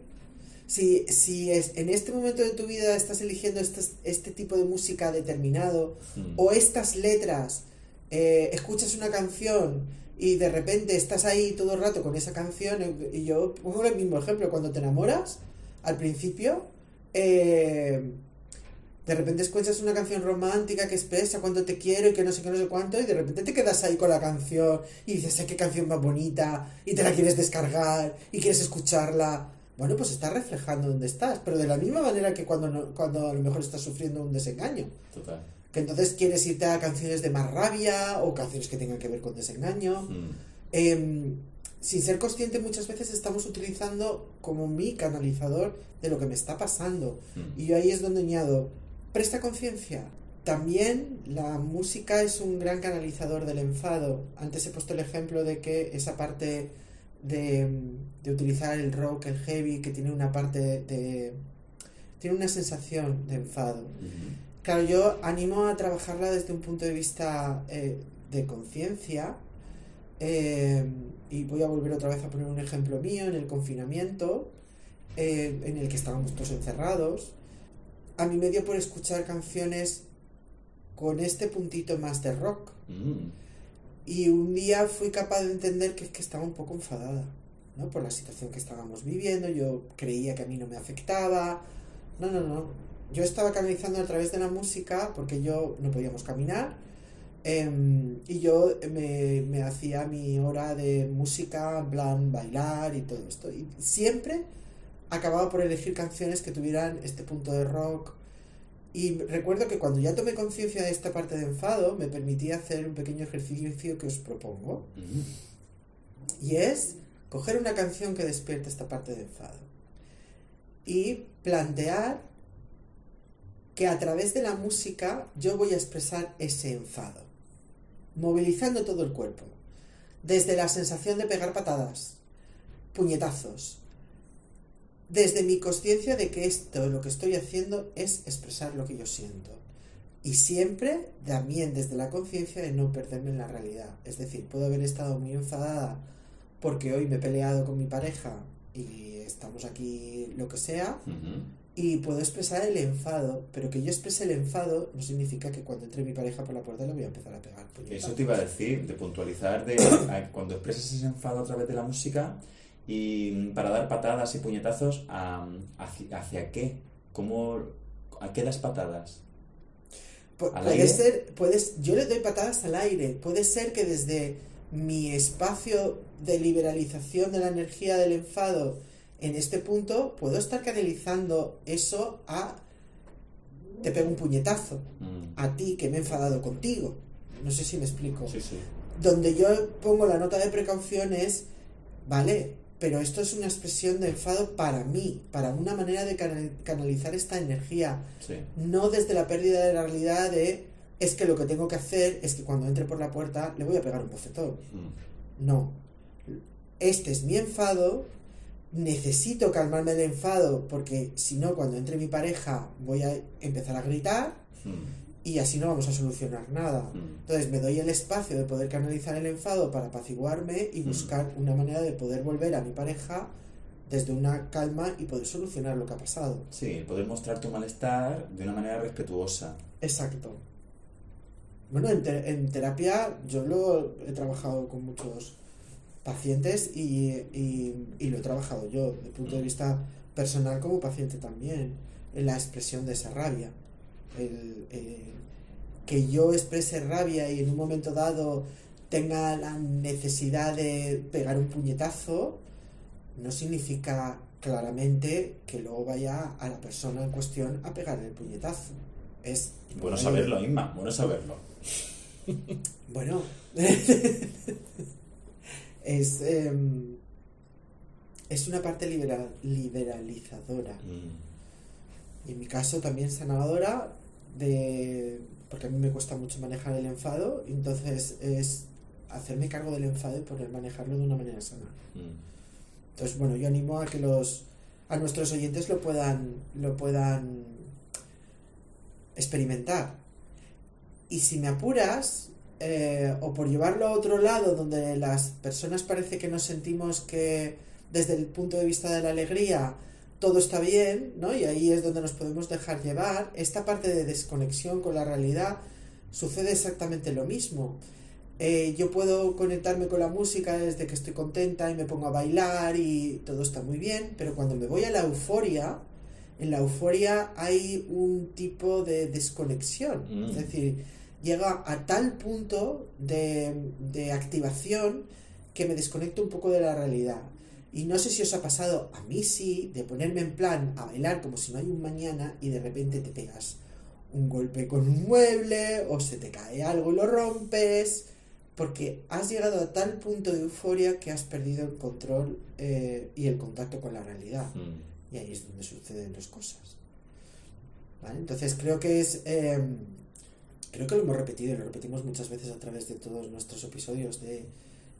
[0.67, 4.65] si, si es, en este momento de tu vida estás eligiendo este, este tipo de
[4.65, 6.33] música determinado, mm.
[6.37, 7.63] o estas letras,
[8.11, 9.81] eh, escuchas una canción
[10.19, 13.95] y de repente estás ahí todo el rato con esa canción, y yo pongo el
[13.95, 15.39] mismo ejemplo, cuando te enamoras,
[15.81, 16.65] al principio,
[17.15, 18.11] eh,
[19.05, 22.41] de repente escuchas una canción romántica que expresa cuánto te quiero y que no sé
[22.41, 25.39] qué, no sé cuánto, y de repente te quedas ahí con la canción y dices,
[25.39, 29.49] "Ay, qué canción más bonita, y te la quieres descargar y quieres escucharla.
[29.77, 33.27] Bueno, pues estás reflejando dónde estás, pero de la misma manera que cuando, no- cuando
[33.27, 34.85] a lo mejor estás sufriendo un desengaño.
[35.13, 35.43] Total.
[35.71, 39.19] Que entonces quieres irte a canciones de más rabia o canciones que tengan que ver
[39.21, 40.03] con desengaño.
[40.03, 40.29] Mm,
[40.75, 41.35] Em,
[41.81, 46.57] sin ser consciente muchas veces estamos utilizando como mi canalizador de lo que me está
[46.57, 47.19] pasando.
[47.35, 47.59] mm.
[47.59, 48.69] Y yo ahí es donde añado,
[49.13, 50.03] presta conciencia.
[50.43, 54.25] También la música es un gran canalizador del enfado.
[54.35, 56.71] Antes he puesto el ejemplo de que esa parte
[57.21, 57.69] de,
[58.23, 61.31] de utilizar el rock, el heavy, que tiene una parte de...
[62.19, 63.85] tiene una sensación de enfado.
[64.63, 69.37] Claro, yo animo a trabajarla desde un punto de vista eh, de conciencia.
[70.19, 70.85] eh,
[71.29, 74.51] y voy a volver otra vez a poner un ejemplo mío en el confinamiento,
[75.17, 77.33] eh, en el que estábamos todos encerrados.
[78.17, 80.03] A mí me dio por escuchar canciones
[80.95, 82.71] con este puntito más de rock.
[82.87, 83.29] Mm,
[84.05, 87.25] Y un día fui capaz de entender que es que estaba un poco enfadada,
[87.77, 87.89] ¿no?
[87.89, 91.61] Por la situación que estábamos viviendo, yo creía que a mí no me afectaba.
[92.19, 92.67] No, no, no.
[93.13, 96.75] Yo estaba canalizando a través de la música porque yo no podíamos caminar
[97.43, 103.27] em, y yo me, me hacía mi hora de música, en plan bailar y todo
[103.27, 103.51] esto.
[103.51, 104.43] Y siempre
[105.13, 108.13] acababa por elegir canciones que tuvieran este punto de rock,
[108.93, 112.85] y recuerdo que cuando ya tomé conciencia de esta parte de enfado, me permitía hacer
[112.85, 114.85] un pequeño ejercicio que os propongo.
[114.95, 116.45] mm.
[116.45, 116.95] Y es
[117.29, 119.57] coger una canción que despierte esta parte de enfado.
[120.85, 122.21] Y plantear
[123.73, 127.21] que a través de la música yo voy a expresar ese enfado.
[128.15, 129.45] Movilizando todo el cuerpo.
[130.21, 132.17] Desde la sensación de pegar patadas,
[132.93, 133.79] puñetazos.
[135.13, 139.05] Desde mi conciencia de que esto, lo que estoy haciendo, es expresar lo que yo
[139.05, 139.51] siento.
[140.23, 143.91] Y siempre también desde la conciencia de no perderme en la realidad.
[144.05, 145.99] Es decir, puedo haber estado muy enfadada
[146.61, 148.37] porque hoy me he peleado con mi pareja
[148.73, 150.99] y estamos aquí lo que sea,
[151.75, 155.85] y puedo expresar el enfado, pero que yo exprese el enfado no significa que cuando
[155.85, 157.67] entre mi pareja por la puerta le voy a empezar a pegar.
[157.67, 158.03] puñetazos.
[158.03, 159.75] Eso te iba a decir, de puntualizar de
[160.31, 162.39] cuando expresas ese enfado a través de la música
[162.87, 166.77] y mm, para dar patadas y puñetazos, a- hacia, hacia qué?
[167.13, 167.59] ¿Cómo,
[168.19, 169.21] ¿A qué das patadas?
[170.39, 170.87] ¿Al puede aire?
[170.87, 173.09] ser, puedes, yo le doy patadas al aire.
[173.09, 174.35] Puede ser que desde
[174.71, 178.77] mi espacio de liberalización de la energía del enfado
[179.21, 182.55] en este punto puedo estar canalizando eso a
[183.81, 186.95] te pego un puñetazo Mm, a ti que me he enfadado contigo.
[187.43, 188.27] No sé si me explico.
[188.27, 188.57] Sí, sí.
[189.01, 189.47] Donde yo
[189.81, 191.45] pongo la nota de precaución es,
[192.07, 196.51] vale, pero esto es una expresión de enfado para mí, para una manera de canal-
[196.63, 198.35] canalizar esta energía sí.
[198.57, 200.65] no desde la pérdida de la realidad de
[200.99, 203.63] es que lo que tengo que hacer es que cuando entre por la puerta le
[203.65, 204.51] voy a pegar un bofetón.
[204.71, 205.71] Mm, No.
[206.79, 208.05] Este es mi enfado.
[208.71, 213.81] Necesito calmarme del enfado porque si no, cuando entre mi pareja voy a empezar a
[213.81, 214.33] gritar
[214.65, 214.71] mm,
[215.23, 216.81] y así no vamos a solucionar nada.
[216.93, 217.19] mm.
[217.21, 220.85] Entonces me doy el espacio de poder canalizar el enfado para apaciguarme y Mm.
[220.87, 223.27] buscar una manera de poder volver a mi pareja
[223.89, 226.43] desde una calma y poder solucionar lo que ha pasado.
[226.49, 229.55] Sí, poder mostrar tu malestar de una manera respetuosa.
[229.81, 230.35] Exacto.
[231.71, 235.35] Bueno, en, te- en terapia yo lo he trabajado con muchos
[236.03, 239.79] pacientes y, y- y lo he trabajado yo, desde el punto de vista
[240.15, 241.73] personal como paciente también,
[242.13, 243.51] en la expresión de esa rabia.
[244.17, 244.97] El, el
[245.85, 248.43] que yo exprese rabia y en un momento dado
[248.89, 252.39] tenga la necesidad de pegar un puñetazo,
[253.17, 258.73] no significa claramente que luego vaya a la persona en cuestión a pegarle el puñetazo.
[259.23, 261.35] Es Bueno saberlo, Inma, bueno saberlo.
[262.89, 263.21] Bueno,
[265.83, 266.95] es, em,
[268.29, 270.73] es una parte libera- liberalizadora.
[270.83, 271.33] Mm,
[272.29, 273.91] Y en mi caso también sanadora,
[274.37, 278.65] de, porque a mí me cuesta mucho manejar el enfado, entonces es
[279.09, 281.69] hacerme cargo del enfado y poder manejarlo de una manera sana.
[281.93, 282.91] Mm.
[282.91, 284.45] Entonces, bueno, yo animo a que los
[284.89, 287.45] a nuestros oyentes lo puedan lo puedan
[289.15, 289.95] experimentar.
[291.09, 292.29] Y si me apuras,
[292.59, 297.57] eh, o por llevarlo a otro lado, donde las personas parece que nos sentimos que
[297.91, 299.75] desde el punto de vista de la alegría
[300.23, 301.35] todo está bien, ¿no?
[301.35, 303.29] Y ahí es donde nos podemos dejar llevar.
[303.35, 305.57] Esta parte de desconexión con la realidad
[306.11, 307.77] sucede exactamente lo mismo.
[308.39, 312.11] Eh, yo puedo conectarme con la música desde que estoy contenta y me pongo a
[312.11, 315.79] bailar y todo está muy bien, pero cuando me voy a la euforia,
[316.39, 320.05] en la euforia hay un tipo de desconexión.
[320.09, 320.29] Mm.
[320.29, 320.85] Es decir,
[321.21, 325.03] llega a tal punto de, de activación
[325.53, 327.21] que me desconecto un poco de la realidad.
[327.73, 330.85] Y no sé si os ha pasado, a mí sí, de ponerme en plan a
[330.85, 333.57] bailar como si no hay un mañana y de repente te pegas
[334.13, 338.05] un golpe con un mueble o se te cae algo y lo rompes,
[338.55, 343.25] porque has llegado a tal punto de euforia que has perdido el control eh, y
[343.25, 344.53] el contacto con la realidad.
[344.53, 345.15] Mm.
[345.15, 346.77] Y ahí es donde suceden las cosas.
[348.03, 348.19] ¿Vale?
[348.19, 349.21] Entonces creo que es...
[349.25, 349.59] eh,
[350.71, 353.63] creo que lo hemos repetido y lo repetimos muchas veces a través de todos nuestros
[353.63, 354.45] episodios de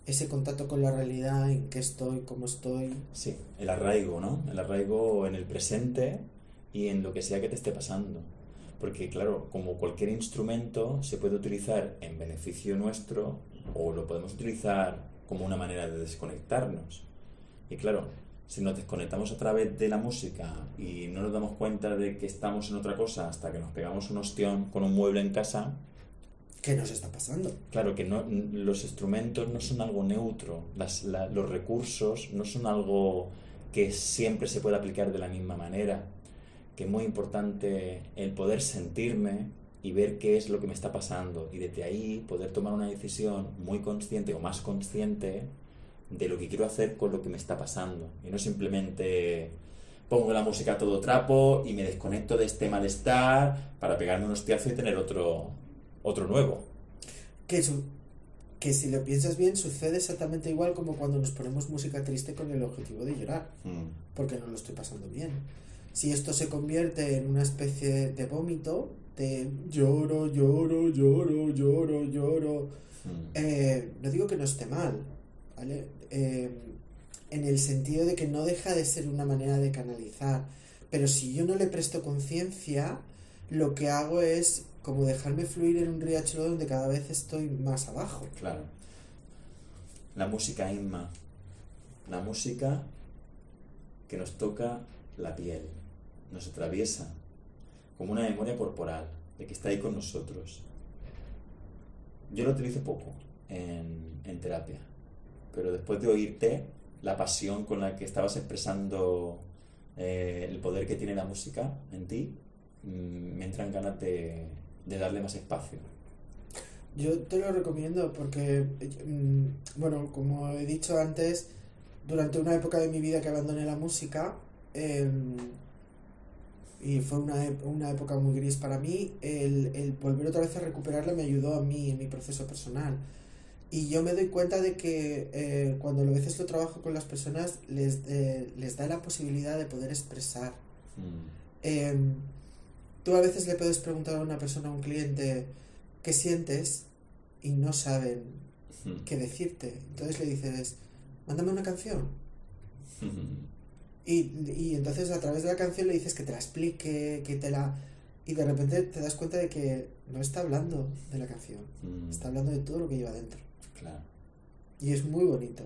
[0.06, 2.94] ese contacto con la realidad, en qué estoy, cómo estoy.
[3.14, 4.44] Sí, el arraigo, ¿no?
[4.52, 6.20] El arraigo en el presente
[6.74, 8.20] y en lo que sea que te esté pasando.
[8.80, 13.40] Porque, claro, como cualquier instrumento se puede utilizar en beneficio nuestro
[13.74, 17.06] o lo podemos utilizar como una manera de desconectarnos.
[17.70, 18.08] Y claro,
[18.48, 22.26] si nos desconectamos a través de la música y no nos damos cuenta de que
[22.26, 25.74] estamos en otra cosa hasta que nos pegamos un ostión con un mueble en casa,
[26.64, 27.52] ¿Qué nos está pasando?
[27.72, 28.24] Claro que no,
[28.70, 33.30] los instrumentos no son algo neutro, las- la- los recursos no son algo
[33.74, 36.06] que siempre se puede aplicar de la misma manera,
[36.76, 39.48] que es muy importante el poder sentirme
[39.84, 42.88] y ver qué es lo que me está pasando y desde ahí poder tomar una
[42.88, 45.44] decisión muy consciente o más consciente
[46.10, 49.52] de lo que quiero hacer con lo que me está pasando y no simplemente
[50.10, 54.32] pongo la música a todo trapo y me desconecto de este malestar para pegarme un
[54.32, 55.52] hostiazo y tener otro,
[56.04, 56.60] otro nuevo.
[57.48, 57.84] Que, su-
[58.60, 62.52] que si lo piensas bien sucede exactamente igual como cuando nos ponemos música triste con
[62.52, 63.50] el objetivo de llorar,
[64.16, 65.32] porque no lo estoy pasando bien.
[65.92, 72.84] Si esto se convierte en una especie de vómito, de lloro, lloro, lloro, lloro, lloro,
[73.06, 73.10] Mm.
[73.36, 75.02] eh, no digo que no esté mal,
[75.58, 75.86] ¿vale?
[76.10, 76.50] Eh,
[77.32, 80.46] en el sentido de que no deja de ser una manera de canalizar,
[80.90, 83.00] pero si yo no le presto conciencia,
[83.50, 87.88] lo que hago es como dejarme fluir en un riachuelo donde cada vez estoy más
[87.88, 88.28] abajo.
[88.40, 88.64] Claro.
[90.16, 91.10] La música Inma.
[92.10, 92.84] La música
[94.08, 94.82] que nos toca
[95.18, 95.70] la piel,
[96.32, 97.14] nos atraviesa
[97.98, 100.62] como una memoria corporal de que está ahí con nosotros.
[102.32, 103.14] Yo lo utilizo poco
[103.48, 104.80] en, en terapia,
[105.54, 106.66] pero después de oírte,
[107.02, 109.40] la pasión con la que estabas expresando
[109.98, 112.36] eh, el poder que tiene la música en ti,
[112.84, 114.48] me entran ganas de,
[114.86, 115.80] de darle más espacio.
[116.96, 118.66] Yo te lo recomiendo porque,
[119.06, 121.48] mm, bueno, como he dicho antes,
[122.08, 124.36] durante una época de mi vida que abandoné la música,
[124.74, 125.36] em,
[126.82, 130.60] y fue una, una época muy gris para mí, el, el volver otra vez a
[130.60, 132.98] recuperarla me ayudó a mí en mi proceso personal.
[133.72, 137.06] Y yo me doy cuenta de que eh, cuando a veces lo trabajo con las
[137.06, 140.54] personas, les, eh, les da la posibilidad de poder expresar.
[140.98, 141.64] Mm.
[143.04, 145.46] Tú a veces le puedes preguntar a una persona, a un cliente,
[146.02, 146.86] ¿qué sientes?
[147.42, 148.24] Y no saben
[148.86, 149.04] Mm.
[149.06, 149.74] qué decirte.
[149.92, 150.76] Entonces le dices,
[151.28, 152.08] mándame una canción.
[154.06, 157.36] Y, y entonces a través de la canción le dices que te la explique, que
[157.38, 157.80] te la...
[158.26, 162.10] Y de repente te das cuenta de que no está hablando de la canción, Mm.
[162.10, 163.40] está hablando de todo lo que lleva dentro.
[163.80, 164.02] Claro.
[164.82, 165.64] Y es muy bonito.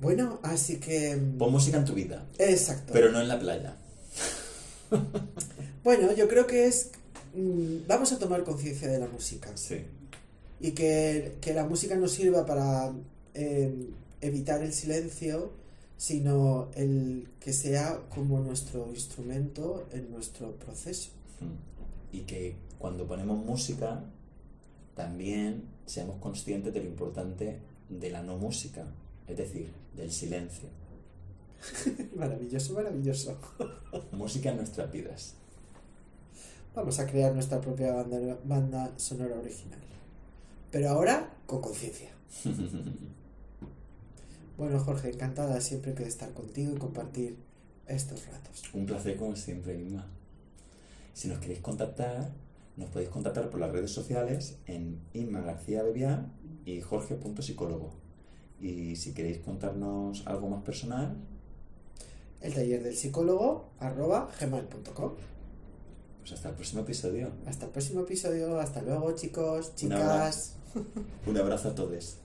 [0.00, 1.20] Bueno, así que...
[1.36, 2.92] Pon música en tu vida, Exacto.
[2.92, 3.76] pero no en la playa.
[5.84, 6.90] Bueno, yo creo que es...
[7.34, 9.50] mm, Vamos a tomar conciencia de la música.
[9.56, 9.76] Sí.
[10.60, 12.92] y que, que la música no sirva para
[13.34, 13.88] eh,
[14.20, 15.52] evitar el silencio,
[15.96, 21.10] sino el que sea como nuestro instrumento en nuestro proceso.
[21.40, 22.16] Mm.
[22.16, 24.04] Y que cuando ponemos música,
[24.94, 27.58] también seamos conscientes de lo importante
[27.88, 28.84] de la no música,
[29.26, 30.68] es decir, del silencio.
[32.16, 33.38] Maravilloso, maravilloso.
[34.12, 35.34] Música en nuestras vidas.
[36.74, 39.80] Vamos a crear nuestra propia banda, banda sonora original.
[40.70, 42.10] Pero ahora con conciencia.
[44.58, 47.36] Bueno, Jorge, encantada siempre de estar contigo y compartir
[47.86, 48.64] estos ratos.
[48.74, 50.04] Un placer como siempre, Inma.
[51.14, 52.32] Si nos queréis contactar,
[52.76, 56.26] Nos podéis contactar por las redes sociales en Inma García Bebiá
[56.64, 57.92] y Jorge.psicólogo.
[58.60, 61.16] Y si queréis contarnos algo más personal,
[62.40, 65.12] El taller del psicólogo arroba gmail.com.
[66.20, 67.30] pues hasta el próximo episodio.
[67.46, 68.60] Hasta el próximo episodio.
[68.60, 70.52] Hasta luego, chicos, Un abrazo.
[70.74, 70.86] chicas.
[71.26, 72.18] Un abrazo a todos.